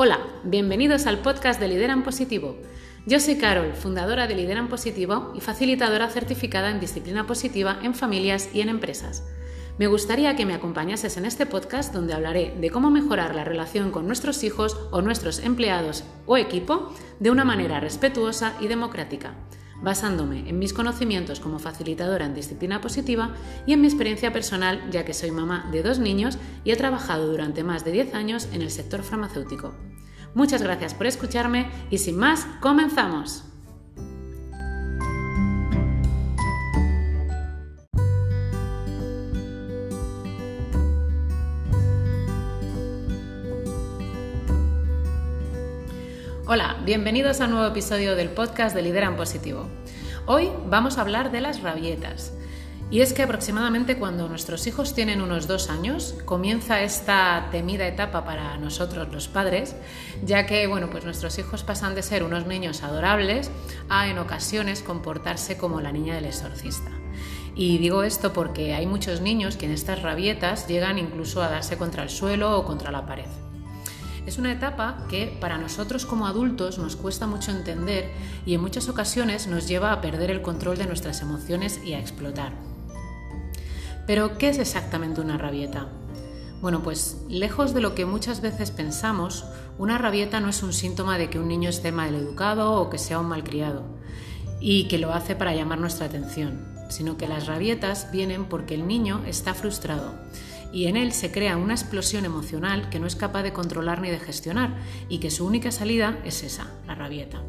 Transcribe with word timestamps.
Hola, 0.00 0.20
bienvenidos 0.44 1.08
al 1.08 1.18
podcast 1.18 1.58
de 1.58 1.66
Lideran 1.66 2.04
Positivo. 2.04 2.56
Yo 3.04 3.18
soy 3.18 3.34
Carol, 3.36 3.72
fundadora 3.74 4.28
de 4.28 4.36
Lideran 4.36 4.68
Positivo 4.68 5.32
y 5.34 5.40
facilitadora 5.40 6.08
certificada 6.08 6.70
en 6.70 6.78
disciplina 6.78 7.26
positiva 7.26 7.80
en 7.82 7.96
familias 7.96 8.48
y 8.54 8.60
en 8.60 8.68
empresas. 8.68 9.26
Me 9.76 9.88
gustaría 9.88 10.36
que 10.36 10.46
me 10.46 10.54
acompañases 10.54 11.16
en 11.16 11.24
este 11.24 11.46
podcast 11.46 11.92
donde 11.92 12.14
hablaré 12.14 12.54
de 12.60 12.70
cómo 12.70 12.92
mejorar 12.92 13.34
la 13.34 13.42
relación 13.42 13.90
con 13.90 14.06
nuestros 14.06 14.44
hijos 14.44 14.78
o 14.92 15.02
nuestros 15.02 15.40
empleados 15.40 16.04
o 16.26 16.36
equipo 16.36 16.94
de 17.18 17.32
una 17.32 17.44
manera 17.44 17.80
respetuosa 17.80 18.54
y 18.60 18.68
democrática 18.68 19.34
basándome 19.82 20.48
en 20.48 20.58
mis 20.58 20.72
conocimientos 20.72 21.40
como 21.40 21.58
facilitadora 21.58 22.26
en 22.26 22.34
disciplina 22.34 22.80
positiva 22.80 23.34
y 23.66 23.72
en 23.72 23.80
mi 23.80 23.86
experiencia 23.86 24.32
personal, 24.32 24.90
ya 24.90 25.04
que 25.04 25.14
soy 25.14 25.30
mamá 25.30 25.68
de 25.70 25.82
dos 25.82 25.98
niños 25.98 26.38
y 26.64 26.70
he 26.70 26.76
trabajado 26.76 27.28
durante 27.28 27.64
más 27.64 27.84
de 27.84 27.92
10 27.92 28.14
años 28.14 28.48
en 28.52 28.62
el 28.62 28.70
sector 28.70 29.02
farmacéutico. 29.02 29.74
Muchas 30.34 30.62
gracias 30.62 30.94
por 30.94 31.06
escucharme 31.06 31.70
y 31.90 31.98
sin 31.98 32.16
más, 32.16 32.46
comenzamos. 32.60 33.44
Hola, 46.50 46.78
bienvenidos 46.82 47.42
a 47.42 47.44
un 47.44 47.50
nuevo 47.50 47.66
episodio 47.66 48.16
del 48.16 48.30
podcast 48.30 48.74
de 48.74 48.80
Lideran 48.80 49.16
Positivo. 49.16 49.68
Hoy 50.24 50.48
vamos 50.70 50.96
a 50.96 51.02
hablar 51.02 51.30
de 51.30 51.42
las 51.42 51.60
rabietas. 51.60 52.32
Y 52.90 53.02
es 53.02 53.12
que 53.12 53.22
aproximadamente 53.22 53.98
cuando 53.98 54.30
nuestros 54.30 54.66
hijos 54.66 54.94
tienen 54.94 55.20
unos 55.20 55.46
dos 55.46 55.68
años 55.68 56.14
comienza 56.24 56.80
esta 56.80 57.48
temida 57.50 57.86
etapa 57.86 58.24
para 58.24 58.56
nosotros 58.56 59.12
los 59.12 59.28
padres, 59.28 59.76
ya 60.24 60.46
que 60.46 60.66
bueno, 60.66 60.88
pues 60.88 61.04
nuestros 61.04 61.38
hijos 61.38 61.64
pasan 61.64 61.94
de 61.94 62.02
ser 62.02 62.22
unos 62.22 62.46
niños 62.46 62.82
adorables 62.82 63.50
a 63.90 64.08
en 64.08 64.16
ocasiones 64.16 64.80
comportarse 64.80 65.58
como 65.58 65.82
la 65.82 65.92
niña 65.92 66.14
del 66.14 66.24
exorcista. 66.24 66.90
Y 67.56 67.76
digo 67.76 68.04
esto 68.04 68.32
porque 68.32 68.72
hay 68.72 68.86
muchos 68.86 69.20
niños 69.20 69.58
que 69.58 69.66
en 69.66 69.72
estas 69.72 70.00
rabietas 70.00 70.66
llegan 70.66 70.98
incluso 70.98 71.42
a 71.42 71.50
darse 71.50 71.76
contra 71.76 72.04
el 72.04 72.08
suelo 72.08 72.56
o 72.56 72.64
contra 72.64 72.90
la 72.90 73.04
pared. 73.04 73.28
Es 74.28 74.36
una 74.36 74.52
etapa 74.52 75.06
que 75.08 75.38
para 75.40 75.56
nosotros 75.56 76.04
como 76.04 76.26
adultos 76.26 76.76
nos 76.76 76.96
cuesta 76.96 77.26
mucho 77.26 77.50
entender 77.50 78.10
y 78.44 78.52
en 78.52 78.60
muchas 78.60 78.90
ocasiones 78.90 79.46
nos 79.46 79.66
lleva 79.66 79.90
a 79.90 80.02
perder 80.02 80.30
el 80.30 80.42
control 80.42 80.76
de 80.76 80.84
nuestras 80.84 81.22
emociones 81.22 81.80
y 81.82 81.94
a 81.94 81.98
explotar. 81.98 82.52
Pero, 84.06 84.36
¿qué 84.36 84.50
es 84.50 84.58
exactamente 84.58 85.22
una 85.22 85.38
rabieta? 85.38 85.88
Bueno, 86.60 86.82
pues 86.82 87.22
lejos 87.30 87.72
de 87.72 87.80
lo 87.80 87.94
que 87.94 88.04
muchas 88.04 88.42
veces 88.42 88.70
pensamos, 88.70 89.46
una 89.78 89.96
rabieta 89.96 90.40
no 90.40 90.50
es 90.50 90.62
un 90.62 90.74
síntoma 90.74 91.16
de 91.16 91.30
que 91.30 91.38
un 91.38 91.48
niño 91.48 91.70
esté 91.70 91.90
mal 91.90 92.14
educado 92.14 92.74
o 92.74 92.90
que 92.90 92.98
sea 92.98 93.20
un 93.20 93.28
malcriado 93.28 93.82
y 94.60 94.88
que 94.88 94.98
lo 94.98 95.14
hace 95.14 95.36
para 95.36 95.54
llamar 95.54 95.78
nuestra 95.78 96.04
atención, 96.04 96.66
sino 96.90 97.16
que 97.16 97.28
las 97.28 97.46
rabietas 97.46 98.12
vienen 98.12 98.44
porque 98.44 98.74
el 98.74 98.86
niño 98.86 99.22
está 99.26 99.54
frustrado 99.54 100.12
y 100.72 100.86
en 100.86 100.96
él 100.96 101.12
se 101.12 101.32
crea 101.32 101.56
una 101.56 101.74
explosión 101.74 102.24
emocional 102.24 102.90
que 102.90 103.00
no 103.00 103.06
es 103.06 103.16
capaz 103.16 103.42
de 103.42 103.52
controlar 103.52 104.00
ni 104.00 104.10
de 104.10 104.18
gestionar 104.18 104.76
y 105.08 105.18
que 105.18 105.30
su 105.30 105.46
única 105.46 105.70
salida 105.70 106.18
es 106.24 106.42
esa, 106.42 106.66
la 106.86 106.94
rabieta. 106.94 107.42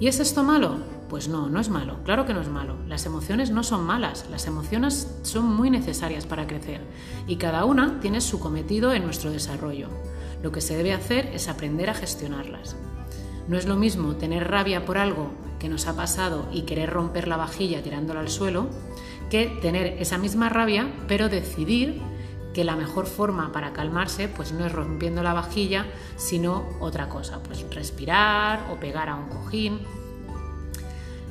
¿Y 0.00 0.08
es 0.08 0.20
esto 0.20 0.42
malo? 0.42 0.78
Pues 1.08 1.28
no, 1.28 1.48
no 1.48 1.60
es 1.60 1.68
malo, 1.68 2.02
claro 2.04 2.26
que 2.26 2.34
no 2.34 2.40
es 2.40 2.48
malo. 2.48 2.76
Las 2.86 3.06
emociones 3.06 3.50
no 3.50 3.62
son 3.62 3.84
malas, 3.84 4.26
las 4.30 4.46
emociones 4.46 5.16
son 5.22 5.46
muy 5.46 5.70
necesarias 5.70 6.26
para 6.26 6.46
crecer 6.46 6.80
y 7.26 7.36
cada 7.36 7.64
una 7.64 8.00
tiene 8.00 8.20
su 8.20 8.40
cometido 8.40 8.92
en 8.92 9.04
nuestro 9.04 9.30
desarrollo. 9.30 9.88
Lo 10.42 10.52
que 10.52 10.60
se 10.60 10.76
debe 10.76 10.92
hacer 10.92 11.30
es 11.32 11.48
aprender 11.48 11.90
a 11.90 11.94
gestionarlas. 11.94 12.76
No 13.48 13.56
es 13.56 13.66
lo 13.66 13.76
mismo 13.76 14.16
tener 14.16 14.50
rabia 14.50 14.84
por 14.84 14.98
algo 14.98 15.30
que 15.58 15.68
nos 15.68 15.86
ha 15.86 15.96
pasado 15.96 16.48
y 16.52 16.62
querer 16.62 16.90
romper 16.90 17.28
la 17.28 17.36
vajilla 17.36 17.82
tirándola 17.82 18.20
al 18.20 18.28
suelo, 18.28 18.68
que 19.30 19.46
tener 19.60 19.96
esa 20.00 20.18
misma 20.18 20.48
rabia, 20.48 20.88
pero 21.08 21.28
decidir 21.28 22.00
que 22.54 22.64
la 22.64 22.76
mejor 22.76 23.06
forma 23.06 23.52
para 23.52 23.72
calmarse 23.72 24.28
pues 24.28 24.52
no 24.52 24.64
es 24.64 24.72
rompiendo 24.72 25.22
la 25.22 25.34
vajilla, 25.34 25.86
sino 26.16 26.66
otra 26.80 27.08
cosa, 27.08 27.42
pues 27.42 27.64
respirar 27.70 28.68
o 28.72 28.80
pegar 28.80 29.08
a 29.10 29.16
un 29.16 29.28
cojín. 29.28 29.80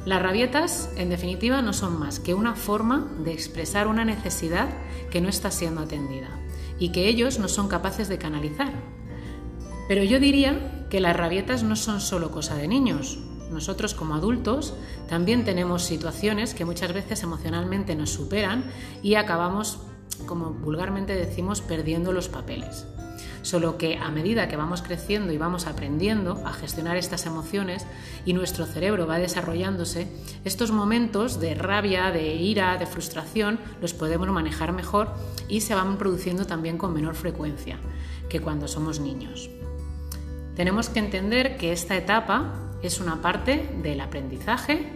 Las 0.06 0.22
rabietas, 0.22 0.92
en 0.98 1.10
definitiva, 1.10 1.64
no 1.64 1.74
son 1.74 1.98
más 2.00 2.20
que 2.20 2.36
una 2.36 2.54
forma 2.54 3.08
de 3.24 3.34
expresar 3.34 3.88
una 3.88 4.06
necesidad 4.06 4.70
que 5.10 5.20
no 5.20 5.30
está 5.30 5.50
siendo 5.50 5.82
atendida 5.82 6.30
y 6.78 6.92
que 6.92 7.08
ellos 7.08 7.40
no 7.40 7.48
son 7.48 7.70
capaces 7.70 8.08
de 8.08 8.20
canalizar. 8.20 8.72
Pero 9.88 10.04
yo 10.04 10.20
diría 10.20 10.86
que 10.92 11.00
las 11.00 11.16
rabietas 11.16 11.64
no 11.64 11.76
son 11.76 12.02
solo 12.02 12.30
cosa 12.30 12.56
de 12.56 12.68
niños, 12.68 13.18
nosotros 13.52 13.94
como 13.94 14.16
adultos 14.16 14.74
también 15.08 15.46
tenemos 15.46 15.84
situaciones 15.84 16.54
que 16.54 16.66
muchas 16.66 16.94
veces 16.94 17.24
emocionalmente 17.24 17.96
nos 17.96 18.12
superan 18.12 18.66
y 19.04 19.16
acabamos, 19.16 19.80
como 20.26 20.52
vulgarmente 20.52 21.16
decimos, 21.16 21.62
perdiendo 21.62 22.12
los 22.12 22.30
papeles. 22.30 22.86
Solo 23.42 23.78
que 23.78 23.98
a 23.98 24.10
medida 24.10 24.48
que 24.48 24.58
vamos 24.58 24.82
creciendo 24.82 25.32
y 25.32 25.38
vamos 25.38 25.68
aprendiendo 25.68 26.42
a 26.46 26.52
gestionar 26.52 26.98
estas 26.98 27.28
emociones 27.28 27.86
y 28.26 28.34
nuestro 28.34 28.66
cerebro 28.66 29.06
va 29.06 29.20
desarrollándose, 29.20 30.08
estos 30.44 30.72
momentos 30.72 31.40
de 31.40 31.54
rabia, 31.54 32.10
de 32.10 32.34
ira, 32.34 32.78
de 32.78 32.88
frustración 32.88 33.60
los 33.82 33.94
podemos 33.94 34.28
manejar 34.30 34.72
mejor 34.72 35.10
y 35.48 35.62
se 35.62 35.76
van 35.76 36.00
produciendo 36.00 36.46
también 36.46 36.80
con 36.80 36.92
menor 36.92 37.14
frecuencia 37.14 37.78
que 38.30 38.42
cuando 38.42 38.68
somos 38.68 39.00
niños. 39.00 39.52
Tenemos 40.56 40.90
que 40.90 41.00
entender 41.00 41.58
que 41.58 41.72
esta 41.72 41.96
etapa 41.96 42.65
es 42.88 43.00
una 43.00 43.22
parte 43.22 43.70
del 43.82 44.02
aprendizaje 44.02 44.88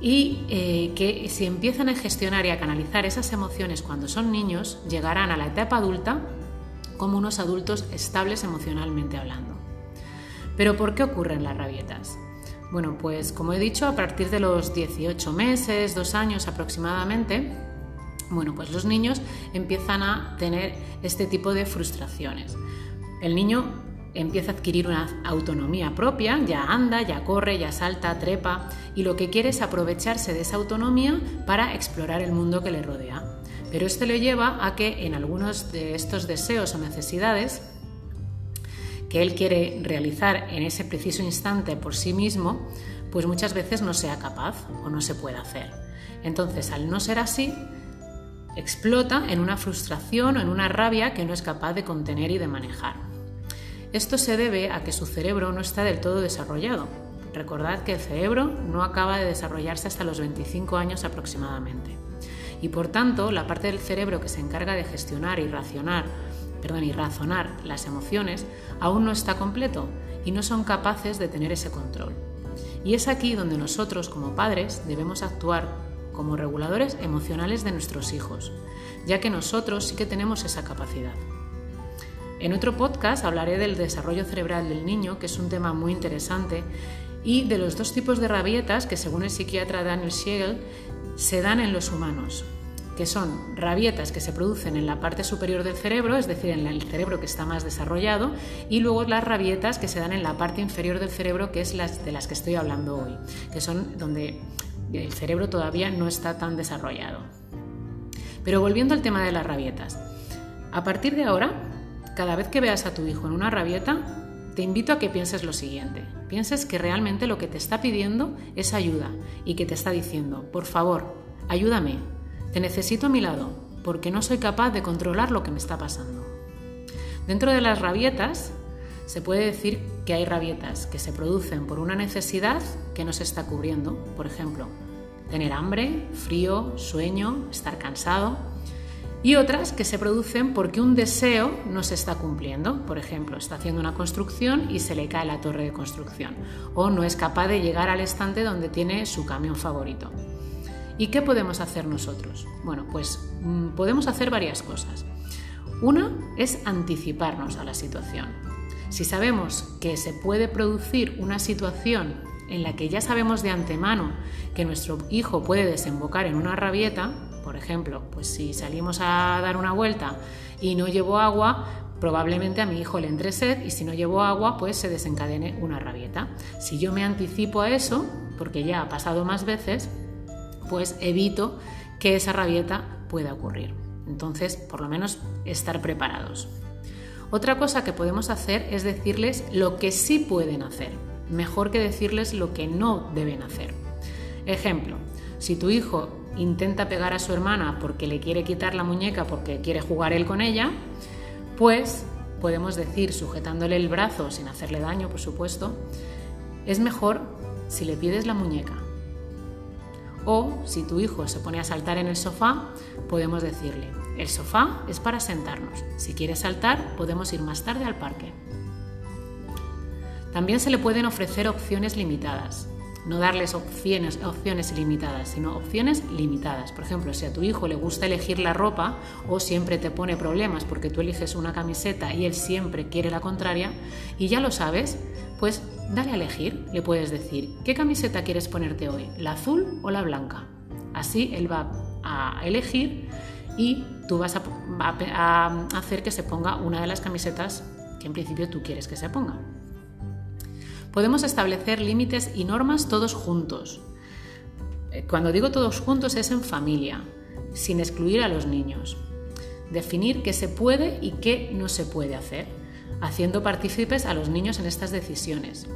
y 0.00 0.44
eh, 0.48 0.92
que 0.94 1.28
si 1.28 1.44
empiezan 1.44 1.88
a 1.88 1.94
gestionar 1.94 2.46
y 2.46 2.50
a 2.50 2.58
canalizar 2.58 3.04
esas 3.04 3.32
emociones 3.32 3.82
cuando 3.82 4.08
son 4.08 4.32
niños, 4.32 4.78
llegarán 4.88 5.30
a 5.30 5.36
la 5.36 5.46
etapa 5.46 5.76
adulta 5.76 6.20
como 6.96 7.18
unos 7.18 7.38
adultos 7.38 7.84
estables 7.92 8.44
emocionalmente 8.44 9.16
hablando. 9.16 9.54
Pero 10.56 10.76
¿por 10.76 10.94
qué 10.94 11.02
ocurren 11.02 11.44
las 11.44 11.56
rabietas? 11.56 12.18
Bueno, 12.70 12.96
pues 12.98 13.32
como 13.32 13.52
he 13.52 13.58
dicho, 13.58 13.86
a 13.86 13.96
partir 13.96 14.30
de 14.30 14.40
los 14.40 14.74
18 14.74 15.32
meses, 15.32 15.94
dos 15.94 16.14
años 16.14 16.46
aproximadamente, 16.46 17.50
bueno, 18.30 18.54
pues 18.54 18.70
los 18.70 18.84
niños 18.84 19.20
empiezan 19.52 20.02
a 20.02 20.36
tener 20.38 20.74
este 21.02 21.26
tipo 21.26 21.52
de 21.52 21.66
frustraciones. 21.66 22.56
El 23.22 23.34
niño 23.34 23.64
empieza 24.14 24.50
a 24.50 24.54
adquirir 24.54 24.86
una 24.86 25.20
autonomía 25.24 25.94
propia, 25.94 26.38
ya 26.44 26.64
anda, 26.64 27.02
ya 27.02 27.24
corre, 27.24 27.58
ya 27.58 27.72
salta, 27.72 28.18
trepa 28.18 28.68
y 28.94 29.02
lo 29.02 29.16
que 29.16 29.30
quiere 29.30 29.50
es 29.50 29.62
aprovecharse 29.62 30.34
de 30.34 30.40
esa 30.40 30.56
autonomía 30.56 31.20
para 31.46 31.74
explorar 31.74 32.20
el 32.22 32.32
mundo 32.32 32.62
que 32.62 32.70
le 32.70 32.82
rodea. 32.82 33.24
Pero 33.70 33.86
esto 33.86 34.04
le 34.04 34.20
lleva 34.20 34.64
a 34.66 34.74
que 34.74 35.06
en 35.06 35.14
algunos 35.14 35.70
de 35.70 35.94
estos 35.94 36.26
deseos 36.26 36.74
o 36.74 36.78
necesidades 36.78 37.62
que 39.08 39.22
él 39.22 39.34
quiere 39.34 39.80
realizar 39.82 40.48
en 40.50 40.62
ese 40.62 40.84
preciso 40.84 41.22
instante 41.22 41.76
por 41.76 41.94
sí 41.94 42.12
mismo, 42.12 42.68
pues 43.10 43.26
muchas 43.26 43.54
veces 43.54 43.82
no 43.82 43.94
sea 43.94 44.18
capaz 44.18 44.56
o 44.84 44.88
no 44.88 45.00
se 45.00 45.14
puede 45.14 45.36
hacer. 45.36 45.70
Entonces, 46.22 46.70
al 46.70 46.88
no 46.88 47.00
ser 47.00 47.18
así, 47.18 47.52
explota 48.56 49.24
en 49.28 49.40
una 49.40 49.56
frustración 49.56 50.36
o 50.36 50.40
en 50.40 50.48
una 50.48 50.68
rabia 50.68 51.14
que 51.14 51.24
no 51.24 51.32
es 51.32 51.42
capaz 51.42 51.72
de 51.74 51.84
contener 51.84 52.30
y 52.30 52.38
de 52.38 52.48
manejar. 52.48 53.09
Esto 53.92 54.18
se 54.18 54.36
debe 54.36 54.70
a 54.70 54.84
que 54.84 54.92
su 54.92 55.04
cerebro 55.04 55.50
no 55.50 55.60
está 55.60 55.82
del 55.82 56.00
todo 56.00 56.20
desarrollado. 56.20 56.86
Recordad 57.34 57.82
que 57.82 57.94
el 57.94 57.98
cerebro 57.98 58.44
no 58.44 58.84
acaba 58.84 59.18
de 59.18 59.24
desarrollarse 59.24 59.88
hasta 59.88 60.04
los 60.04 60.20
25 60.20 60.76
años 60.76 61.02
aproximadamente. 61.02 61.96
Y 62.62 62.68
por 62.68 62.86
tanto, 62.86 63.32
la 63.32 63.48
parte 63.48 63.66
del 63.66 63.80
cerebro 63.80 64.20
que 64.20 64.28
se 64.28 64.38
encarga 64.38 64.74
de 64.74 64.84
gestionar 64.84 65.40
y 65.40 65.48
racionar, 65.48 66.04
perdón, 66.62 66.84
y 66.84 66.92
razonar 66.92 67.56
las 67.64 67.86
emociones 67.86 68.46
aún 68.78 69.04
no 69.04 69.10
está 69.10 69.34
completo 69.34 69.88
y 70.24 70.30
no 70.30 70.44
son 70.44 70.62
capaces 70.62 71.18
de 71.18 71.26
tener 71.26 71.50
ese 71.50 71.72
control. 71.72 72.12
Y 72.84 72.94
es 72.94 73.08
aquí 73.08 73.34
donde 73.34 73.58
nosotros 73.58 74.08
como 74.08 74.36
padres 74.36 74.82
debemos 74.86 75.24
actuar 75.24 75.66
como 76.12 76.36
reguladores 76.36 76.96
emocionales 77.00 77.64
de 77.64 77.72
nuestros 77.72 78.12
hijos, 78.12 78.52
ya 79.04 79.18
que 79.18 79.30
nosotros 79.30 79.88
sí 79.88 79.96
que 79.96 80.06
tenemos 80.06 80.44
esa 80.44 80.62
capacidad. 80.62 81.14
En 82.40 82.54
otro 82.54 82.74
podcast 82.74 83.26
hablaré 83.26 83.58
del 83.58 83.76
desarrollo 83.76 84.24
cerebral 84.24 84.66
del 84.70 84.86
niño, 84.86 85.18
que 85.18 85.26
es 85.26 85.38
un 85.38 85.50
tema 85.50 85.74
muy 85.74 85.92
interesante, 85.92 86.64
y 87.22 87.44
de 87.44 87.58
los 87.58 87.76
dos 87.76 87.92
tipos 87.92 88.18
de 88.18 88.28
rabietas 88.28 88.86
que 88.86 88.96
según 88.96 89.24
el 89.24 89.30
psiquiatra 89.30 89.82
Daniel 89.82 90.10
Siegel 90.10 90.56
se 91.16 91.42
dan 91.42 91.60
en 91.60 91.74
los 91.74 91.92
humanos, 91.92 92.46
que 92.96 93.04
son 93.04 93.56
rabietas 93.56 94.10
que 94.10 94.22
se 94.22 94.32
producen 94.32 94.76
en 94.76 94.86
la 94.86 95.00
parte 95.00 95.22
superior 95.22 95.64
del 95.64 95.76
cerebro, 95.76 96.16
es 96.16 96.26
decir, 96.26 96.48
en 96.48 96.66
el 96.66 96.80
cerebro 96.80 97.20
que 97.20 97.26
está 97.26 97.44
más 97.44 97.62
desarrollado, 97.62 98.32
y 98.70 98.80
luego 98.80 99.04
las 99.04 99.22
rabietas 99.22 99.78
que 99.78 99.86
se 99.86 100.00
dan 100.00 100.14
en 100.14 100.22
la 100.22 100.38
parte 100.38 100.62
inferior 100.62 100.98
del 100.98 101.10
cerebro, 101.10 101.52
que 101.52 101.60
es 101.60 101.76
de 101.76 102.12
las 102.12 102.26
que 102.26 102.34
estoy 102.34 102.54
hablando 102.54 102.96
hoy, 102.96 103.18
que 103.52 103.60
son 103.60 103.98
donde 103.98 104.40
el 104.94 105.12
cerebro 105.12 105.50
todavía 105.50 105.90
no 105.90 106.08
está 106.08 106.38
tan 106.38 106.56
desarrollado. 106.56 107.18
Pero 108.44 108.62
volviendo 108.62 108.94
al 108.94 109.02
tema 109.02 109.22
de 109.22 109.32
las 109.32 109.44
rabietas, 109.44 109.98
a 110.72 110.84
partir 110.84 111.14
de 111.16 111.24
ahora 111.24 111.69
cada 112.20 112.36
vez 112.36 112.48
que 112.48 112.60
veas 112.60 112.84
a 112.84 112.92
tu 112.92 113.06
hijo 113.06 113.26
en 113.26 113.32
una 113.32 113.48
rabieta, 113.48 113.96
te 114.54 114.60
invito 114.60 114.92
a 114.92 114.98
que 114.98 115.08
pienses 115.08 115.42
lo 115.42 115.54
siguiente. 115.54 116.04
Pienses 116.28 116.66
que 116.66 116.76
realmente 116.76 117.26
lo 117.26 117.38
que 117.38 117.46
te 117.46 117.56
está 117.56 117.80
pidiendo 117.80 118.36
es 118.56 118.74
ayuda 118.74 119.10
y 119.46 119.54
que 119.54 119.64
te 119.64 119.72
está 119.72 119.90
diciendo, 119.90 120.44
por 120.52 120.66
favor, 120.66 121.14
ayúdame, 121.48 121.96
te 122.52 122.60
necesito 122.60 123.06
a 123.06 123.08
mi 123.08 123.22
lado, 123.22 123.48
porque 123.82 124.10
no 124.10 124.20
soy 124.20 124.36
capaz 124.36 124.68
de 124.68 124.82
controlar 124.82 125.30
lo 125.30 125.42
que 125.42 125.50
me 125.50 125.56
está 125.56 125.78
pasando. 125.78 126.26
Dentro 127.26 127.52
de 127.52 127.62
las 127.62 127.80
rabietas, 127.80 128.52
se 129.06 129.22
puede 129.22 129.46
decir 129.46 129.80
que 130.04 130.12
hay 130.12 130.26
rabietas 130.26 130.84
que 130.84 130.98
se 130.98 131.14
producen 131.14 131.66
por 131.66 131.78
una 131.78 131.96
necesidad 131.96 132.60
que 132.94 133.06
no 133.06 133.14
se 133.14 133.22
está 133.22 133.46
cubriendo, 133.46 133.96
por 134.14 134.26
ejemplo, 134.26 134.66
tener 135.30 135.54
hambre, 135.54 136.06
frío, 136.12 136.74
sueño, 136.76 137.46
estar 137.50 137.78
cansado, 137.78 138.36
y 139.22 139.34
otras 139.34 139.72
que 139.72 139.84
se 139.84 139.98
producen 139.98 140.54
porque 140.54 140.80
un 140.80 140.94
deseo 140.94 141.50
no 141.70 141.82
se 141.82 141.94
está 141.94 142.14
cumpliendo. 142.14 142.86
Por 142.86 142.98
ejemplo, 142.98 143.36
está 143.36 143.56
haciendo 143.56 143.80
una 143.80 143.94
construcción 143.94 144.70
y 144.70 144.78
se 144.78 144.94
le 144.94 145.08
cae 145.08 145.26
la 145.26 145.40
torre 145.40 145.64
de 145.64 145.72
construcción 145.72 146.36
o 146.74 146.88
no 146.88 147.04
es 147.04 147.16
capaz 147.16 147.48
de 147.48 147.60
llegar 147.60 147.90
al 147.90 148.00
estante 148.00 148.42
donde 148.42 148.68
tiene 148.68 149.04
su 149.04 149.26
camión 149.26 149.56
favorito. 149.56 150.10
¿Y 150.96 151.08
qué 151.08 151.22
podemos 151.22 151.60
hacer 151.60 151.86
nosotros? 151.86 152.46
Bueno, 152.64 152.86
pues 152.90 153.18
mm, 153.42 153.68
podemos 153.70 154.06
hacer 154.06 154.30
varias 154.30 154.62
cosas. 154.62 155.04
Una 155.82 156.12
es 156.36 156.60
anticiparnos 156.66 157.56
a 157.56 157.64
la 157.64 157.74
situación. 157.74 158.28
Si 158.90 159.04
sabemos 159.04 159.76
que 159.80 159.96
se 159.96 160.12
puede 160.12 160.48
producir 160.48 161.16
una 161.18 161.38
situación 161.38 162.16
en 162.50 162.62
la 162.62 162.74
que 162.74 162.88
ya 162.88 163.00
sabemos 163.00 163.42
de 163.42 163.50
antemano 163.50 164.12
que 164.54 164.64
nuestro 164.64 164.98
hijo 165.08 165.42
puede 165.42 165.64
desembocar 165.64 166.26
en 166.26 166.34
una 166.34 166.56
rabieta, 166.56 167.12
por 167.50 167.56
ejemplo, 167.56 168.02
pues 168.12 168.28
si 168.28 168.54
salimos 168.54 169.00
a 169.00 169.40
dar 169.42 169.56
una 169.56 169.72
vuelta 169.72 170.16
y 170.60 170.76
no 170.76 170.86
llevo 170.86 171.18
agua, 171.18 171.66
probablemente 171.98 172.60
a 172.60 172.66
mi 172.66 172.80
hijo 172.80 173.00
le 173.00 173.08
entre 173.08 173.32
sed 173.32 173.64
y 173.64 173.72
si 173.72 173.82
no 173.82 173.92
llevo 173.92 174.22
agua, 174.22 174.56
pues 174.56 174.76
se 174.76 174.88
desencadene 174.88 175.58
una 175.60 175.80
rabieta. 175.80 176.28
Si 176.60 176.78
yo 176.78 176.92
me 176.92 177.02
anticipo 177.02 177.60
a 177.60 177.70
eso, 177.70 178.06
porque 178.38 178.62
ya 178.62 178.82
ha 178.82 178.88
pasado 178.88 179.24
más 179.24 179.44
veces, 179.44 179.88
pues 180.68 180.96
evito 181.00 181.58
que 181.98 182.14
esa 182.14 182.32
rabieta 182.32 182.84
pueda 183.08 183.32
ocurrir. 183.32 183.74
Entonces, 184.06 184.54
por 184.54 184.80
lo 184.80 184.88
menos 184.88 185.18
estar 185.44 185.82
preparados. 185.82 186.46
Otra 187.32 187.58
cosa 187.58 187.82
que 187.82 187.92
podemos 187.92 188.30
hacer 188.30 188.68
es 188.70 188.84
decirles 188.84 189.42
lo 189.52 189.76
que 189.76 189.90
sí 189.90 190.20
pueden 190.20 190.62
hacer, 190.62 190.92
mejor 191.28 191.72
que 191.72 191.80
decirles 191.80 192.32
lo 192.32 192.54
que 192.54 192.68
no 192.68 193.10
deben 193.12 193.42
hacer. 193.42 193.74
Ejemplo, 194.46 194.98
si 195.40 195.56
tu 195.56 195.68
hijo 195.70 196.19
intenta 196.36 196.88
pegar 196.88 197.12
a 197.12 197.18
su 197.18 197.32
hermana 197.32 197.78
porque 197.80 198.06
le 198.06 198.20
quiere 198.20 198.44
quitar 198.44 198.74
la 198.74 198.84
muñeca 198.84 199.24
porque 199.24 199.60
quiere 199.60 199.80
jugar 199.80 200.12
él 200.12 200.26
con 200.26 200.40
ella, 200.40 200.70
pues 201.56 202.04
podemos 202.40 202.76
decir, 202.76 203.12
sujetándole 203.12 203.76
el 203.76 203.88
brazo 203.88 204.30
sin 204.30 204.48
hacerle 204.48 204.80
daño, 204.80 205.08
por 205.08 205.20
supuesto, 205.20 205.76
es 206.66 206.80
mejor 206.80 207.20
si 207.68 207.84
le 207.84 207.96
pides 207.96 208.26
la 208.26 208.34
muñeca. 208.34 208.74
O 210.24 210.62
si 210.64 210.82
tu 210.82 211.00
hijo 211.00 211.28
se 211.28 211.40
pone 211.40 211.60
a 211.60 211.64
saltar 211.64 211.98
en 211.98 212.06
el 212.06 212.16
sofá, 212.16 212.68
podemos 213.08 213.42
decirle, 213.42 213.88
el 214.18 214.28
sofá 214.28 214.82
es 214.88 215.00
para 215.00 215.20
sentarnos. 215.20 215.84
Si 215.96 216.14
quieres 216.14 216.40
saltar, 216.40 216.96
podemos 216.96 217.32
ir 217.32 217.40
más 217.40 217.62
tarde 217.62 217.84
al 217.84 217.96
parque. 217.96 218.32
También 220.32 220.60
se 220.60 220.70
le 220.70 220.78
pueden 220.78 221.06
ofrecer 221.06 221.48
opciones 221.48 221.96
limitadas. 221.96 222.69
No 223.06 223.18
darles 223.18 223.54
opciones, 223.54 224.18
opciones 224.24 224.72
ilimitadas, 224.72 225.30
sino 225.30 225.56
opciones 225.56 226.04
limitadas. 226.10 226.72
Por 226.72 226.84
ejemplo, 226.84 227.14
si 227.14 227.26
a 227.26 227.32
tu 227.32 227.42
hijo 227.42 227.66
le 227.66 227.74
gusta 227.74 228.06
elegir 228.06 228.38
la 228.38 228.52
ropa 228.52 228.98
o 229.28 229.40
siempre 229.40 229.78
te 229.78 229.90
pone 229.90 230.16
problemas 230.16 230.64
porque 230.64 230.90
tú 230.90 231.00
eliges 231.00 231.34
una 231.34 231.52
camiseta 231.52 232.12
y 232.14 232.26
él 232.26 232.34
siempre 232.34 232.88
quiere 232.88 233.10
la 233.10 233.20
contraria, 233.20 233.72
y 234.18 234.28
ya 234.28 234.40
lo 234.40 234.50
sabes, 234.50 234.98
pues 235.38 235.62
dale 235.94 236.12
a 236.12 236.14
elegir. 236.14 236.66
Le 236.72 236.82
puedes 236.82 237.10
decir, 237.10 237.50
¿qué 237.64 237.74
camiseta 237.74 238.22
quieres 238.22 238.48
ponerte 238.48 238.88
hoy? 238.88 239.08
¿La 239.18 239.32
azul 239.32 239.80
o 239.82 239.90
la 239.90 240.02
blanca? 240.02 240.46
Así 240.92 241.32
él 241.34 241.50
va 241.50 241.72
a 242.02 242.40
elegir 242.44 243.08
y 243.56 243.84
tú 244.08 244.18
vas 244.18 244.36
a, 244.36 245.66
hacer 245.76 246.02
que 246.02 246.10
se 246.10 246.22
ponga 246.22 246.56
una 246.56 246.80
de 246.80 246.86
las 246.86 247.00
camisetas 247.00 247.64
que 248.00 248.06
en 248.06 248.12
principio 248.12 248.48
tú 248.48 248.62
quieres 248.62 248.88
que 248.88 248.96
se 248.96 249.08
ponga. 249.08 249.38
Podemos 250.92 251.22
establecer 251.22 251.80
límites 251.80 252.32
y 252.34 252.44
normas 252.44 252.88
todos 252.88 253.14
juntos. 253.14 253.80
Eh, 254.90 255.06
cuando 255.08 255.30
digo 255.30 255.52
todos 255.52 255.80
juntos 255.80 256.16
es 256.16 256.30
en 256.32 256.40
familia, 256.40 257.04
sin 257.54 257.78
excluir 257.78 258.22
a 258.22 258.28
los 258.28 258.46
niños. 258.46 258.96
Definir 259.70 260.22
qué 260.22 260.32
se 260.32 260.48
puede 260.48 260.98
y 261.00 261.12
qué 261.12 261.50
no 261.54 261.68
se 261.68 261.84
puede 261.84 262.16
hacer, 262.16 262.46
haciendo 263.00 263.42
partícipes 263.42 264.04
a 264.04 264.14
los 264.14 264.28
niños 264.28 264.58
en 264.58 264.66
estas 264.66 264.90
decisiones. 264.90 265.68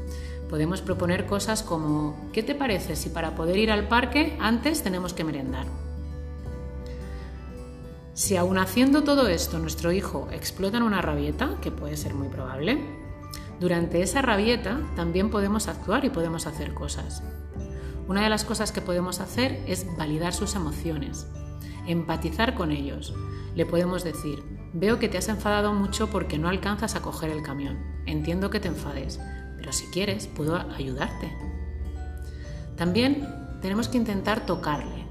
Podemos 0.50 0.82
proponer 0.82 1.26
cosas 1.26 1.62
como, 1.62 2.30
¿qué 2.32 2.42
te 2.42 2.54
parece 2.56 2.96
si 2.96 3.08
para 3.08 3.36
poder 3.36 3.56
ir 3.56 3.70
al 3.70 3.86
parque 3.86 4.36
antes 4.40 4.82
tenemos 4.82 5.14
que 5.14 5.24
merendar? 5.24 5.66
Si 8.14 8.36
aún 8.36 8.58
haciendo 8.58 9.04
todo 9.04 9.28
esto 9.28 9.58
nuestro 9.58 9.90
hijo 9.92 10.28
explota 10.32 10.76
en 10.76 10.82
una 10.82 11.02
rabieta, 11.02 11.56
que 11.60 11.70
puede 11.70 11.96
ser 11.96 12.14
muy 12.14 12.28
probable, 12.28 13.03
durante 13.64 14.02
esa 14.02 14.20
rabieta 14.20 14.78
también 14.94 15.30
podemos 15.30 15.68
actuar 15.68 16.04
y 16.04 16.10
podemos 16.10 16.46
hacer 16.46 16.74
cosas. 16.74 17.22
Una 18.06 18.22
de 18.22 18.28
las 18.28 18.44
cosas 18.44 18.72
que 18.72 18.82
podemos 18.82 19.20
hacer 19.20 19.64
es 19.66 19.86
validar 19.96 20.34
sus 20.34 20.54
emociones, 20.54 21.26
empatizar 21.86 22.56
con 22.56 22.72
ellos. 22.72 23.14
Le 23.54 23.64
podemos 23.64 24.04
decir, 24.04 24.44
veo 24.74 24.98
que 24.98 25.08
te 25.08 25.16
has 25.16 25.30
enfadado 25.30 25.72
mucho 25.72 26.10
porque 26.10 26.36
no 26.36 26.50
alcanzas 26.50 26.94
a 26.94 27.00
coger 27.00 27.30
el 27.30 27.42
camión. 27.42 27.78
Entiendo 28.04 28.50
que 28.50 28.60
te 28.60 28.68
enfades, 28.68 29.18
pero 29.56 29.72
si 29.72 29.86
quieres 29.86 30.26
puedo 30.26 30.56
ayudarte. 30.56 31.34
También 32.76 33.26
tenemos 33.62 33.88
que 33.88 33.96
intentar 33.96 34.44
tocarle, 34.44 35.03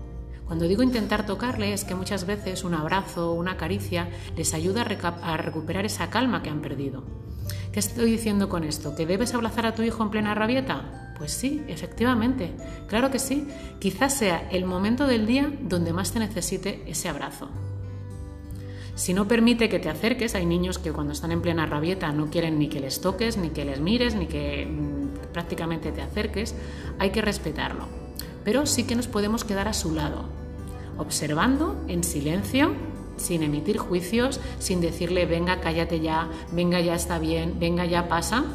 cuando 0.45 0.67
digo 0.67 0.83
intentar 0.83 1.25
tocarle 1.25 1.73
es 1.73 1.83
que 1.83 1.95
muchas 1.95 2.25
veces 2.25 2.63
un 2.63 2.73
abrazo 2.73 3.31
o 3.31 3.33
una 3.33 3.57
caricia 3.57 4.09
les 4.35 4.53
ayuda 4.53 4.85
a, 5.21 5.37
recuperar 5.37 5.85
esa 5.85 6.09
calma 6.09 6.43
que 6.43 6.49
han 6.49 6.61
perdido. 6.61 7.03
¿Qué 7.71 7.79
estoy 7.79 8.11
diciendo 8.11 8.49
con 8.49 8.63
esto? 8.63 8.95
¿Que 8.95 9.05
debes 9.05 9.33
abrazar 9.33 9.65
a 9.65 9.73
tu 9.73 9.81
hijo 9.81 10.03
en 10.03 10.11
plena 10.11 10.35
rabieta? 10.35 11.13
Pues 11.17 11.31
sí, 11.31 11.63
efectivamente, 11.67 12.51
claro 12.87 13.09
que 13.09 13.19
sí. 13.19 13.47
Quizás 13.79 14.13
sea 14.13 14.47
el 14.51 14.65
momento 14.65 15.07
del 15.07 15.25
día 15.25 15.51
donde 15.61 15.93
más 15.93 16.11
te 16.11 16.19
necesite 16.19 16.83
ese 16.87 17.09
abrazo. 17.09 17.49
Si 18.95 19.13
no 19.13 19.27
permite 19.27 19.69
que 19.69 19.79
te 19.79 19.89
acerques, 19.89 20.35
hay 20.35 20.45
niños 20.45 20.77
que 20.77 20.91
cuando 20.91 21.13
están 21.13 21.31
en 21.31 21.41
plena 21.41 21.65
rabieta 21.65 22.11
no 22.11 22.29
quieren 22.29 22.59
ni 22.59 22.67
que 22.67 22.79
les 22.79 23.01
toques, 23.01 23.37
ni 23.37 23.49
que 23.49 23.65
les 23.65 23.79
mires, 23.79 24.13
ni 24.13 24.27
que 24.27 24.67
mm, 24.67 25.31
prácticamente 25.33 25.91
te 25.91 26.01
acerques, 26.01 26.53
hay 26.99 27.09
que 27.09 27.23
respetarlo 27.23 28.02
pero 28.43 28.65
sí 28.65 28.83
que 28.83 28.95
nos 28.95 29.07
podemos 29.07 29.43
quedar 29.43 29.67
a 29.67 29.73
su 29.73 29.93
lado, 29.93 30.25
observando 30.97 31.83
en 31.87 32.03
silencio, 32.03 32.73
sin 33.17 33.43
emitir 33.43 33.77
juicios, 33.77 34.39
sin 34.59 34.81
decirle 34.81 35.25
venga, 35.25 35.61
cállate 35.61 35.99
ya, 35.99 36.29
venga, 36.51 36.79
ya 36.81 36.95
está 36.95 37.19
bien, 37.19 37.59
venga, 37.59 37.85
ya 37.85 38.07
pasa, 38.07 38.45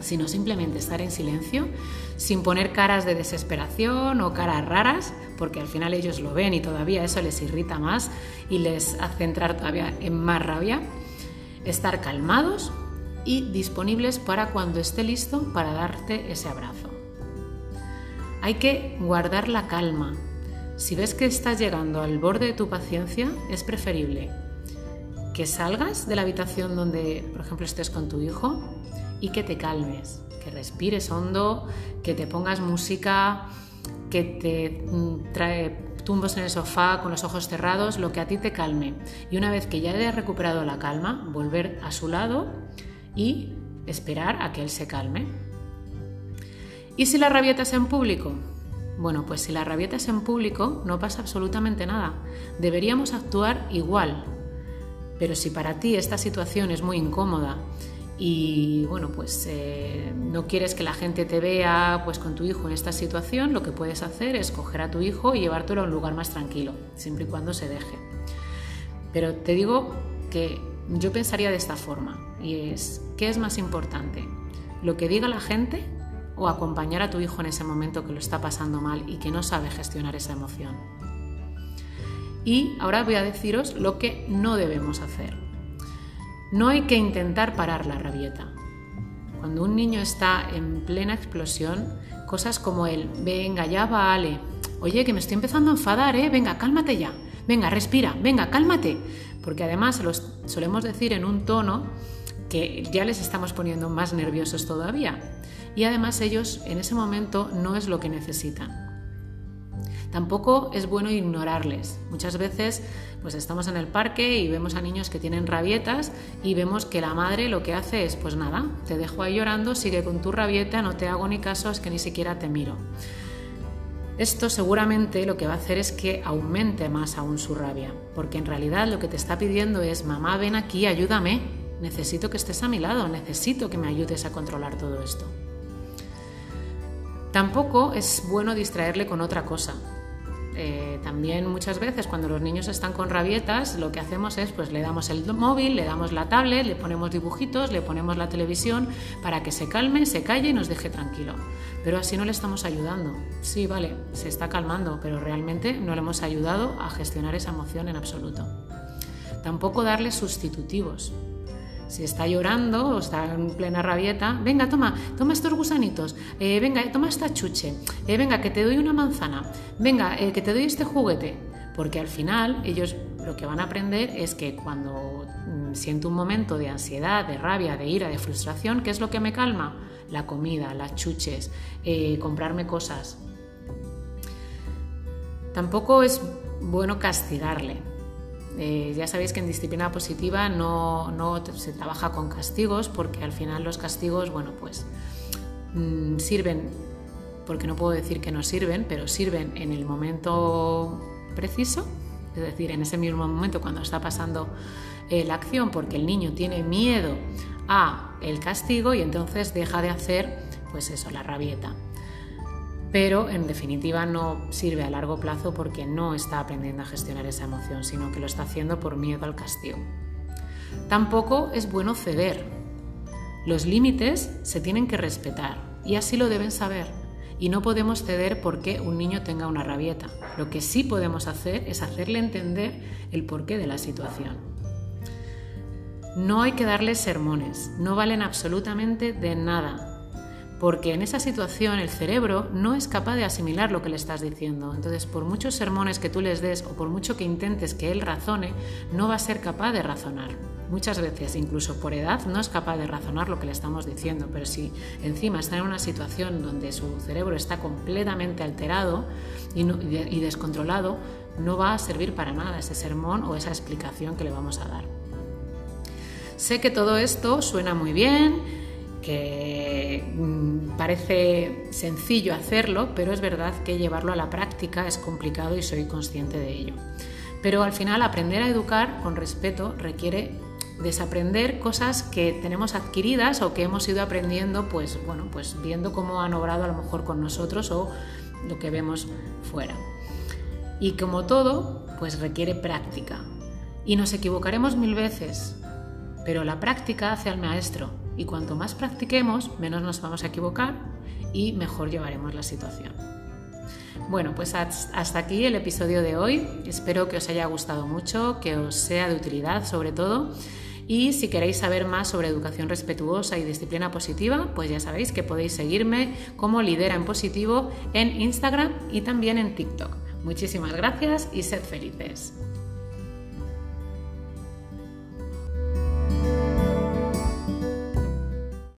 sino 0.00 0.28
simplemente 0.28 0.78
estar 0.78 1.00
en 1.00 1.10
silencio, 1.10 1.68
sin 2.16 2.42
poner 2.42 2.72
caras 2.72 3.04
de 3.04 3.14
desesperación 3.14 4.20
o 4.20 4.32
caras 4.32 4.64
raras, 4.64 5.12
porque 5.38 5.60
al 5.60 5.66
final 5.66 5.94
ellos 5.94 6.20
lo 6.20 6.32
ven 6.32 6.54
y 6.54 6.60
todavía 6.60 7.04
eso 7.04 7.20
les 7.22 7.42
irrita 7.42 7.78
más 7.78 8.10
y 8.48 8.58
les 8.58 8.94
hace 9.00 9.24
entrar 9.24 9.56
todavía 9.56 9.94
en 10.00 10.18
más 10.18 10.44
rabia. 10.44 10.80
Estar 11.64 12.00
calmados 12.00 12.72
y 13.24 13.50
disponibles 13.50 14.18
para 14.18 14.48
cuando 14.50 14.78
esté 14.78 15.02
listo 15.02 15.52
para 15.52 15.72
darte 15.72 16.30
ese 16.30 16.48
abrazo. 16.48 16.85
Hay 18.46 18.54
que 18.60 18.96
guardar 19.00 19.48
la 19.48 19.66
calma. 19.66 20.14
Si 20.76 20.94
ves 20.94 21.14
que 21.14 21.26
estás 21.26 21.58
llegando 21.58 22.00
al 22.00 22.20
borde 22.20 22.46
de 22.46 22.52
tu 22.52 22.68
paciencia, 22.68 23.28
es 23.50 23.64
preferible 23.64 24.30
que 25.34 25.46
salgas 25.46 26.06
de 26.06 26.14
la 26.14 26.22
habitación 26.22 26.76
donde, 26.76 27.28
por 27.32 27.40
ejemplo, 27.40 27.66
estés 27.66 27.90
con 27.90 28.08
tu 28.08 28.20
hijo 28.20 28.62
y 29.20 29.30
que 29.30 29.42
te 29.42 29.58
calmes, 29.58 30.22
que 30.44 30.52
respires 30.52 31.10
hondo, 31.10 31.66
que 32.04 32.14
te 32.14 32.28
pongas 32.28 32.60
música, 32.60 33.48
que 34.10 34.22
te 34.22 34.86
mm, 34.92 35.32
trae 35.32 35.96
tumbos 36.04 36.36
en 36.36 36.44
el 36.44 36.50
sofá 36.50 37.00
con 37.02 37.10
los 37.10 37.24
ojos 37.24 37.48
cerrados, 37.48 37.98
lo 37.98 38.12
que 38.12 38.20
a 38.20 38.28
ti 38.28 38.38
te 38.38 38.52
calme. 38.52 38.94
Y 39.28 39.38
una 39.38 39.50
vez 39.50 39.66
que 39.66 39.80
ya 39.80 39.90
hayas 39.90 40.14
recuperado 40.14 40.64
la 40.64 40.78
calma, 40.78 41.28
volver 41.32 41.80
a 41.82 41.90
su 41.90 42.06
lado 42.06 42.46
y 43.16 43.54
esperar 43.88 44.40
a 44.40 44.52
que 44.52 44.62
él 44.62 44.70
se 44.70 44.86
calme. 44.86 45.45
¿Y 46.96 47.06
si 47.06 47.18
la 47.18 47.28
rabietas 47.28 47.74
en 47.74 47.86
público? 47.86 48.32
Bueno, 48.98 49.26
pues 49.26 49.42
si 49.42 49.52
la 49.52 49.64
rabietas 49.64 50.08
en 50.08 50.22
público 50.22 50.82
no 50.86 50.98
pasa 50.98 51.20
absolutamente 51.20 51.86
nada. 51.86 52.14
Deberíamos 52.58 53.12
actuar 53.12 53.68
igual. 53.70 54.24
Pero 55.18 55.34
si 55.34 55.50
para 55.50 55.78
ti 55.78 55.96
esta 55.96 56.16
situación 56.16 56.70
es 56.70 56.82
muy 56.82 56.96
incómoda 56.96 57.58
y 58.18 58.86
bueno, 58.86 59.10
pues 59.10 59.46
eh, 59.46 60.10
no 60.16 60.46
quieres 60.46 60.74
que 60.74 60.82
la 60.82 60.94
gente 60.94 61.26
te 61.26 61.38
vea 61.38 62.00
pues 62.04 62.18
con 62.18 62.34
tu 62.34 62.44
hijo 62.44 62.66
en 62.66 62.72
esta 62.72 62.92
situación, 62.92 63.52
lo 63.52 63.62
que 63.62 63.72
puedes 63.72 64.02
hacer 64.02 64.36
es 64.36 64.50
coger 64.50 64.80
a 64.80 64.90
tu 64.90 65.02
hijo 65.02 65.34
y 65.34 65.40
llevártelo 65.40 65.82
a 65.82 65.84
un 65.84 65.90
lugar 65.90 66.14
más 66.14 66.30
tranquilo, 66.30 66.72
siempre 66.94 67.24
y 67.24 67.26
cuando 67.28 67.52
se 67.52 67.68
deje. 67.68 67.98
Pero 69.12 69.34
te 69.34 69.52
digo 69.52 69.94
que 70.30 70.58
yo 70.88 71.12
pensaría 71.12 71.50
de 71.50 71.56
esta 71.56 71.76
forma, 71.76 72.18
y 72.42 72.70
es, 72.70 73.02
¿qué 73.18 73.28
es 73.28 73.36
más 73.36 73.58
importante? 73.58 74.26
¿Lo 74.82 74.96
que 74.96 75.08
diga 75.08 75.28
la 75.28 75.40
gente 75.40 75.84
o 76.36 76.48
acompañar 76.48 77.02
a 77.02 77.10
tu 77.10 77.18
hijo 77.20 77.40
en 77.40 77.46
ese 77.46 77.64
momento 77.64 78.06
que 78.06 78.12
lo 78.12 78.18
está 78.18 78.40
pasando 78.40 78.80
mal 78.80 79.08
y 79.08 79.16
que 79.16 79.30
no 79.30 79.42
sabe 79.42 79.70
gestionar 79.70 80.14
esa 80.14 80.32
emoción? 80.32 80.76
Y 82.44 82.76
ahora 82.78 83.02
voy 83.02 83.16
a 83.16 83.22
deciros 83.22 83.74
lo 83.74 83.98
que 83.98 84.24
no 84.28 84.56
debemos 84.56 85.00
hacer. 85.00 85.36
No 86.52 86.68
hay 86.68 86.82
que 86.82 86.94
intentar 86.94 87.56
parar 87.56 87.86
la 87.86 87.98
rabieta. 87.98 88.52
Cuando 89.40 89.64
un 89.64 89.74
niño 89.74 90.00
está 90.00 90.48
en 90.54 90.82
plena 90.82 91.14
explosión, 91.14 91.98
cosas 92.26 92.58
como 92.58 92.86
el, 92.86 93.08
venga, 93.24 93.66
ya 93.66 93.86
vale, 93.86 94.38
oye, 94.80 95.04
que 95.04 95.12
me 95.12 95.18
estoy 95.18 95.34
empezando 95.34 95.70
a 95.70 95.74
enfadar, 95.74 96.16
¿eh? 96.16 96.30
Venga, 96.30 96.56
cálmate 96.56 96.96
ya, 96.96 97.12
venga, 97.48 97.68
respira, 97.68 98.14
venga, 98.22 98.48
cálmate. 98.48 98.96
Porque 99.42 99.64
además 99.64 100.00
lo 100.02 100.12
solemos 100.48 100.84
decir 100.84 101.12
en 101.12 101.24
un 101.24 101.44
tono 101.44 101.86
que 102.48 102.88
ya 102.92 103.04
les 103.04 103.20
estamos 103.20 103.52
poniendo 103.52 103.88
más 103.88 104.12
nerviosos 104.12 104.66
todavía. 104.66 105.42
Y 105.76 105.84
además 105.84 106.20
ellos 106.20 106.60
en 106.64 106.78
ese 106.78 106.94
momento 106.94 107.50
no 107.54 107.76
es 107.76 107.86
lo 107.86 108.00
que 108.00 108.08
necesitan. 108.08 108.86
Tampoco 110.10 110.70
es 110.72 110.86
bueno 110.86 111.10
ignorarles. 111.10 111.98
Muchas 112.10 112.38
veces 112.38 112.82
pues 113.22 113.34
estamos 113.34 113.68
en 113.68 113.76
el 113.76 113.86
parque 113.86 114.38
y 114.38 114.48
vemos 114.48 114.74
a 114.74 114.80
niños 114.80 115.10
que 115.10 115.18
tienen 115.18 115.46
rabietas 115.46 116.12
y 116.42 116.54
vemos 116.54 116.86
que 116.86 117.00
la 117.00 117.12
madre 117.12 117.48
lo 117.48 117.62
que 117.62 117.74
hace 117.74 118.04
es 118.04 118.16
pues 118.16 118.36
nada, 118.36 118.66
te 118.86 118.96
dejo 118.96 119.22
ahí 119.22 119.36
llorando, 119.36 119.74
sigue 119.74 120.04
con 120.04 120.22
tu 120.22 120.32
rabieta, 120.32 120.80
no 120.80 120.96
te 120.96 121.08
hago 121.08 121.28
ni 121.28 121.38
caso, 121.38 121.70
es 121.70 121.80
que 121.80 121.90
ni 121.90 121.98
siquiera 121.98 122.38
te 122.38 122.48
miro. 122.48 122.76
Esto 124.16 124.48
seguramente 124.48 125.26
lo 125.26 125.36
que 125.36 125.46
va 125.46 125.54
a 125.54 125.56
hacer 125.56 125.76
es 125.76 125.92
que 125.92 126.22
aumente 126.24 126.88
más 126.88 127.18
aún 127.18 127.38
su 127.38 127.54
rabia, 127.54 127.92
porque 128.14 128.38
en 128.38 128.46
realidad 128.46 128.88
lo 128.88 128.98
que 128.98 129.08
te 129.08 129.16
está 129.16 129.36
pidiendo 129.36 129.82
es, 129.82 130.06
mamá, 130.06 130.38
ven 130.38 130.54
aquí, 130.54 130.86
ayúdame, 130.86 131.42
necesito 131.82 132.30
que 132.30 132.38
estés 132.38 132.62
a 132.62 132.68
mi 132.68 132.78
lado, 132.78 133.08
necesito 133.08 133.68
que 133.68 133.76
me 133.76 133.88
ayudes 133.88 134.24
a 134.24 134.32
controlar 134.32 134.78
todo 134.78 135.02
esto. 135.02 135.26
Tampoco 137.36 137.92
es 137.92 138.22
bueno 138.30 138.54
distraerle 138.54 139.04
con 139.04 139.20
otra 139.20 139.44
cosa. 139.44 139.74
Eh, 140.54 140.98
también 141.04 141.46
muchas 141.46 141.78
veces 141.78 142.06
cuando 142.06 142.30
los 142.30 142.40
niños 142.40 142.66
están 142.66 142.94
con 142.94 143.10
rabietas 143.10 143.78
lo 143.78 143.92
que 143.92 144.00
hacemos 144.00 144.38
es 144.38 144.52
pues 144.52 144.72
le 144.72 144.80
damos 144.80 145.10
el 145.10 145.30
móvil, 145.34 145.76
le 145.76 145.84
damos 145.84 146.12
la 146.12 146.30
tablet, 146.30 146.64
le 146.64 146.76
ponemos 146.76 147.10
dibujitos, 147.10 147.72
le 147.72 147.82
ponemos 147.82 148.16
la 148.16 148.30
televisión 148.30 148.88
para 149.22 149.42
que 149.42 149.52
se 149.52 149.68
calme, 149.68 150.06
se 150.06 150.22
calle 150.22 150.48
y 150.48 150.52
nos 150.54 150.68
deje 150.68 150.88
tranquilo. 150.88 151.34
Pero 151.84 151.98
así 151.98 152.16
no 152.16 152.24
le 152.24 152.30
estamos 152.30 152.64
ayudando. 152.64 153.14
Sí, 153.42 153.66
vale, 153.66 153.94
se 154.14 154.28
está 154.28 154.48
calmando, 154.48 154.98
pero 155.02 155.20
realmente 155.20 155.74
no 155.74 155.94
le 155.94 156.00
hemos 156.00 156.22
ayudado 156.22 156.80
a 156.80 156.88
gestionar 156.88 157.34
esa 157.34 157.50
emoción 157.50 157.90
en 157.90 157.96
absoluto. 157.96 158.46
Tampoco 159.42 159.82
darle 159.82 160.10
sustitutivos. 160.10 161.12
Si 161.88 162.02
está 162.02 162.26
llorando 162.26 162.88
o 162.88 162.98
está 162.98 163.32
en 163.32 163.50
plena 163.50 163.80
rabieta, 163.80 164.38
venga, 164.42 164.68
toma, 164.68 164.94
toma 165.16 165.32
estos 165.32 165.54
gusanitos, 165.54 166.16
eh, 166.40 166.58
venga, 166.60 166.82
toma 166.90 167.08
esta 167.08 167.32
chuche, 167.32 167.74
eh, 168.06 168.16
venga, 168.16 168.40
que 168.40 168.50
te 168.50 168.64
doy 168.64 168.78
una 168.78 168.92
manzana, 168.92 169.52
venga, 169.78 170.18
eh, 170.18 170.32
que 170.32 170.42
te 170.42 170.52
doy 170.52 170.64
este 170.64 170.84
juguete. 170.84 171.36
Porque 171.76 172.00
al 172.00 172.08
final 172.08 172.62
ellos 172.64 172.96
lo 173.24 173.36
que 173.36 173.44
van 173.44 173.60
a 173.60 173.64
aprender 173.64 174.10
es 174.16 174.34
que 174.34 174.56
cuando 174.56 175.26
mm, 175.46 175.74
siento 175.74 176.08
un 176.08 176.14
momento 176.14 176.56
de 176.56 176.70
ansiedad, 176.70 177.26
de 177.26 177.36
rabia, 177.36 177.76
de 177.76 177.86
ira, 177.86 178.08
de 178.08 178.18
frustración, 178.18 178.82
¿qué 178.82 178.90
es 178.90 178.98
lo 178.98 179.10
que 179.10 179.20
me 179.20 179.32
calma? 179.32 179.76
La 180.10 180.26
comida, 180.26 180.72
las 180.72 180.94
chuches, 180.94 181.50
comprarme 182.20 182.66
cosas. 182.66 183.18
Tampoco 185.52 186.02
es 186.02 186.22
bueno 186.60 186.98
castigarle 186.98 187.95
eh, 188.58 188.94
ya 188.96 189.06
sabéis 189.06 189.32
que 189.32 189.40
en 189.40 189.46
disciplina 189.46 189.92
positiva 189.92 190.48
no, 190.48 191.42
se 191.54 191.72
trabaja 191.72 192.12
con 192.12 192.28
castigos 192.28 192.88
porque 192.88 193.22
al 193.22 193.32
final 193.32 193.64
los 193.64 193.76
castigos, 193.76 194.30
bueno, 194.30 194.52
pues 194.58 194.86
mm, 195.74 196.18
sirven, 196.18 196.70
porque 197.46 197.66
no 197.66 197.76
puedo 197.76 197.92
decir 197.92 198.20
que 198.20 198.32
no 198.32 198.42
sirven, 198.42 198.86
pero 198.88 199.08
sirven 199.08 199.52
en 199.56 199.72
el 199.72 199.84
momento 199.84 201.00
preciso, 201.34 201.86
es 202.34 202.42
decir, 202.42 202.70
en 202.70 202.82
ese 202.82 202.96
mismo 202.96 203.28
momento 203.28 203.60
cuando 203.60 203.82
está 203.82 204.00
pasando 204.00 204.48
eh, 205.10 205.24
la 205.24 205.34
acción, 205.34 205.70
porque 205.70 205.96
el 205.96 206.06
niño 206.06 206.32
tiene 206.32 206.62
miedo 206.62 207.14
a 207.68 208.16
el 208.22 208.40
castigo 208.40 208.94
y 208.94 209.02
entonces 209.02 209.52
deja 209.52 209.82
de 209.82 209.90
hacer, 209.90 210.38
pues 210.72 210.90
eso, 210.90 211.10
la 211.10 211.22
rabieta 211.22 211.74
pero 212.96 213.28
en 213.28 213.46
definitiva 213.46 214.06
no 214.06 214.40
sirve 214.48 214.82
a 214.82 214.88
largo 214.88 215.20
plazo 215.20 215.52
porque 215.52 215.84
no 215.84 216.14
está 216.14 216.40
aprendiendo 216.40 216.82
a 216.82 216.86
gestionar 216.86 217.26
esa 217.26 217.44
emoción, 217.44 217.84
sino 217.84 218.10
que 218.10 218.20
lo 218.20 218.24
está 218.24 218.44
haciendo 218.44 218.80
por 218.80 218.96
miedo 218.96 219.26
al 219.26 219.34
castigo. 219.34 219.76
Tampoco 220.88 221.50
es 221.52 221.70
bueno 221.70 221.94
ceder. 221.94 222.42
Los 223.44 223.66
límites 223.66 224.38
se 224.44 224.62
tienen 224.62 224.86
que 224.86 224.96
respetar 224.96 225.58
y 225.84 225.96
así 225.96 226.16
lo 226.16 226.30
deben 226.30 226.50
saber. 226.50 226.86
Y 227.38 227.50
no 227.50 227.60
podemos 227.60 228.02
ceder 228.02 228.40
porque 228.40 228.80
un 228.80 228.96
niño 228.96 229.22
tenga 229.22 229.46
una 229.46 229.62
rabieta. 229.62 230.06
Lo 230.38 230.48
que 230.48 230.62
sí 230.62 230.82
podemos 230.82 231.26
hacer 231.26 231.64
es 231.68 231.82
hacerle 231.82 232.18
entender 232.18 232.80
el 233.12 233.26
porqué 233.26 233.58
de 233.58 233.66
la 233.66 233.76
situación. 233.76 234.38
No 236.16 236.40
hay 236.40 236.52
que 236.52 236.64
darle 236.64 236.94
sermones, 236.94 237.72
no 237.78 237.94
valen 237.94 238.22
absolutamente 238.22 239.12
de 239.12 239.36
nada 239.36 239.95
porque 240.58 240.94
en 240.94 241.02
esa 241.02 241.20
situación 241.20 241.78
el 241.78 241.90
cerebro 241.90 242.48
no 242.52 242.74
es 242.74 242.88
capaz 242.88 243.16
de 243.16 243.24
asimilar 243.24 243.70
lo 243.70 243.82
que 243.82 243.90
le 243.90 243.96
estás 243.96 244.22
diciendo. 244.22 244.72
Entonces, 244.74 245.04
por 245.04 245.24
muchos 245.24 245.54
sermones 245.54 245.98
que 245.98 246.08
tú 246.08 246.20
les 246.20 246.40
des 246.40 246.62
o 246.62 246.70
por 246.70 246.88
mucho 246.88 247.16
que 247.16 247.24
intentes 247.24 247.74
que 247.74 247.92
él 247.92 248.00
razone, 248.00 248.52
no 248.92 249.08
va 249.08 249.16
a 249.16 249.18
ser 249.18 249.40
capaz 249.40 249.72
de 249.72 249.82
razonar. 249.82 250.30
Muchas 250.70 251.00
veces, 251.00 251.36
incluso 251.36 251.78
por 251.78 251.94
edad, 251.94 252.26
no 252.26 252.40
es 252.40 252.48
capaz 252.48 252.76
de 252.78 252.86
razonar 252.86 253.28
lo 253.28 253.38
que 253.38 253.46
le 253.46 253.52
estamos 253.52 253.86
diciendo, 253.86 254.28
pero 254.32 254.46
si 254.46 254.72
encima 255.02 255.40
está 255.40 255.58
en 255.58 255.62
una 255.62 255.78
situación 255.78 256.42
donde 256.42 256.72
su 256.72 257.00
cerebro 257.00 257.36
está 257.36 257.58
completamente 257.58 258.42
alterado 258.42 259.04
y, 259.54 259.60
y 259.62 260.20
descontrolado, 260.20 260.96
no 261.38 261.56
va 261.56 261.74
a 261.74 261.78
servir 261.78 262.14
para 262.14 262.32
nada 262.32 262.58
ese 262.58 262.74
sermón 262.74 263.22
o 263.24 263.36
esa 263.36 263.50
explicación 263.50 264.16
que 264.16 264.24
le 264.24 264.30
vamos 264.30 264.58
a 264.58 264.64
dar. 264.64 264.84
Sé 266.36 266.60
que 266.60 266.70
todo 266.70 266.96
esto 266.96 267.42
suena 267.42 267.74
muy 267.74 267.92
bien, 267.92 268.65
que 269.02 270.04
mm, 270.16 270.76
parece 270.76 271.68
sencillo 271.70 272.34
hacerlo, 272.34 272.90
pero 272.94 273.12
es 273.12 273.20
verdad 273.20 273.54
que 273.64 273.78
llevarlo 273.78 274.12
a 274.12 274.16
la 274.16 274.30
práctica 274.30 274.86
es 274.86 274.98
complicado 274.98 275.56
y 275.56 275.62
soy 275.62 275.84
consciente 275.84 276.38
de 276.38 276.52
ello. 276.52 276.74
Pero 277.42 277.62
al 277.62 277.72
final 277.72 278.02
aprender 278.02 278.42
a 278.42 278.48
educar 278.48 279.00
con 279.02 279.16
respeto 279.16 279.74
requiere 279.78 280.32
desaprender 280.82 281.58
cosas 281.58 282.02
que 282.02 282.32
tenemos 282.42 282.74
adquiridas 282.74 283.40
o 283.42 283.54
que 283.54 283.62
hemos 283.62 283.88
ido 283.88 284.02
aprendiendo, 284.02 284.68
pues 284.68 284.98
bueno, 285.06 285.28
pues 285.30 285.56
viendo 285.62 285.92
cómo 285.92 286.20
han 286.20 286.34
obrado 286.34 286.64
a 286.64 286.68
lo 286.68 286.74
mejor 286.74 287.04
con 287.04 287.20
nosotros 287.20 287.70
o 287.70 287.90
lo 288.48 288.58
que 288.58 288.70
vemos 288.70 289.06
fuera. 289.50 289.74
Y 290.80 290.92
como 290.92 291.24
todo, 291.24 291.86
pues 291.98 292.20
requiere 292.20 292.54
práctica. 292.54 293.20
Y 293.84 293.96
nos 293.96 294.12
equivocaremos 294.12 294.76
mil 294.76 294.94
veces, 294.94 295.56
pero 296.24 296.44
la 296.44 296.60
práctica 296.60 297.12
hace 297.12 297.30
al 297.30 297.38
maestro 297.38 298.05
y 298.16 298.24
cuanto 298.24 298.56
más 298.56 298.74
practiquemos, 298.74 299.58
menos 299.58 299.82
nos 299.82 300.00
vamos 300.00 300.24
a 300.24 300.28
equivocar 300.28 300.74
y 301.32 301.52
mejor 301.52 301.90
llevaremos 301.90 302.34
la 302.34 302.42
situación. 302.42 302.92
Bueno, 304.08 304.34
pues 304.34 304.54
hasta 304.54 305.18
aquí 305.18 305.44
el 305.44 305.56
episodio 305.56 306.02
de 306.02 306.16
hoy. 306.16 306.46
Espero 306.64 307.08
que 307.08 307.16
os 307.16 307.28
haya 307.28 307.46
gustado 307.46 307.86
mucho, 307.86 308.38
que 308.40 308.56
os 308.56 308.74
sea 308.74 309.08
de 309.08 309.16
utilidad 309.16 309.66
sobre 309.66 309.92
todo. 309.92 310.32
Y 310.88 311.12
si 311.12 311.28
queréis 311.28 311.56
saber 311.56 311.84
más 311.86 312.08
sobre 312.08 312.28
educación 312.28 312.68
respetuosa 312.68 313.36
y 313.38 313.44
disciplina 313.44 313.90
positiva, 313.90 314.52
pues 314.54 314.70
ya 314.70 314.78
sabéis 314.78 315.10
que 315.10 315.24
podéis 315.24 315.52
seguirme 315.52 316.14
como 316.36 316.62
Lidera 316.62 316.94
en 316.94 317.04
Positivo 317.04 317.72
en 317.92 318.20
Instagram 318.20 318.72
y 318.92 319.00
también 319.00 319.38
en 319.38 319.56
TikTok. 319.56 319.90
Muchísimas 320.22 320.72
gracias 320.72 321.28
y 321.32 321.42
sed 321.42 321.62
felices. 321.62 322.34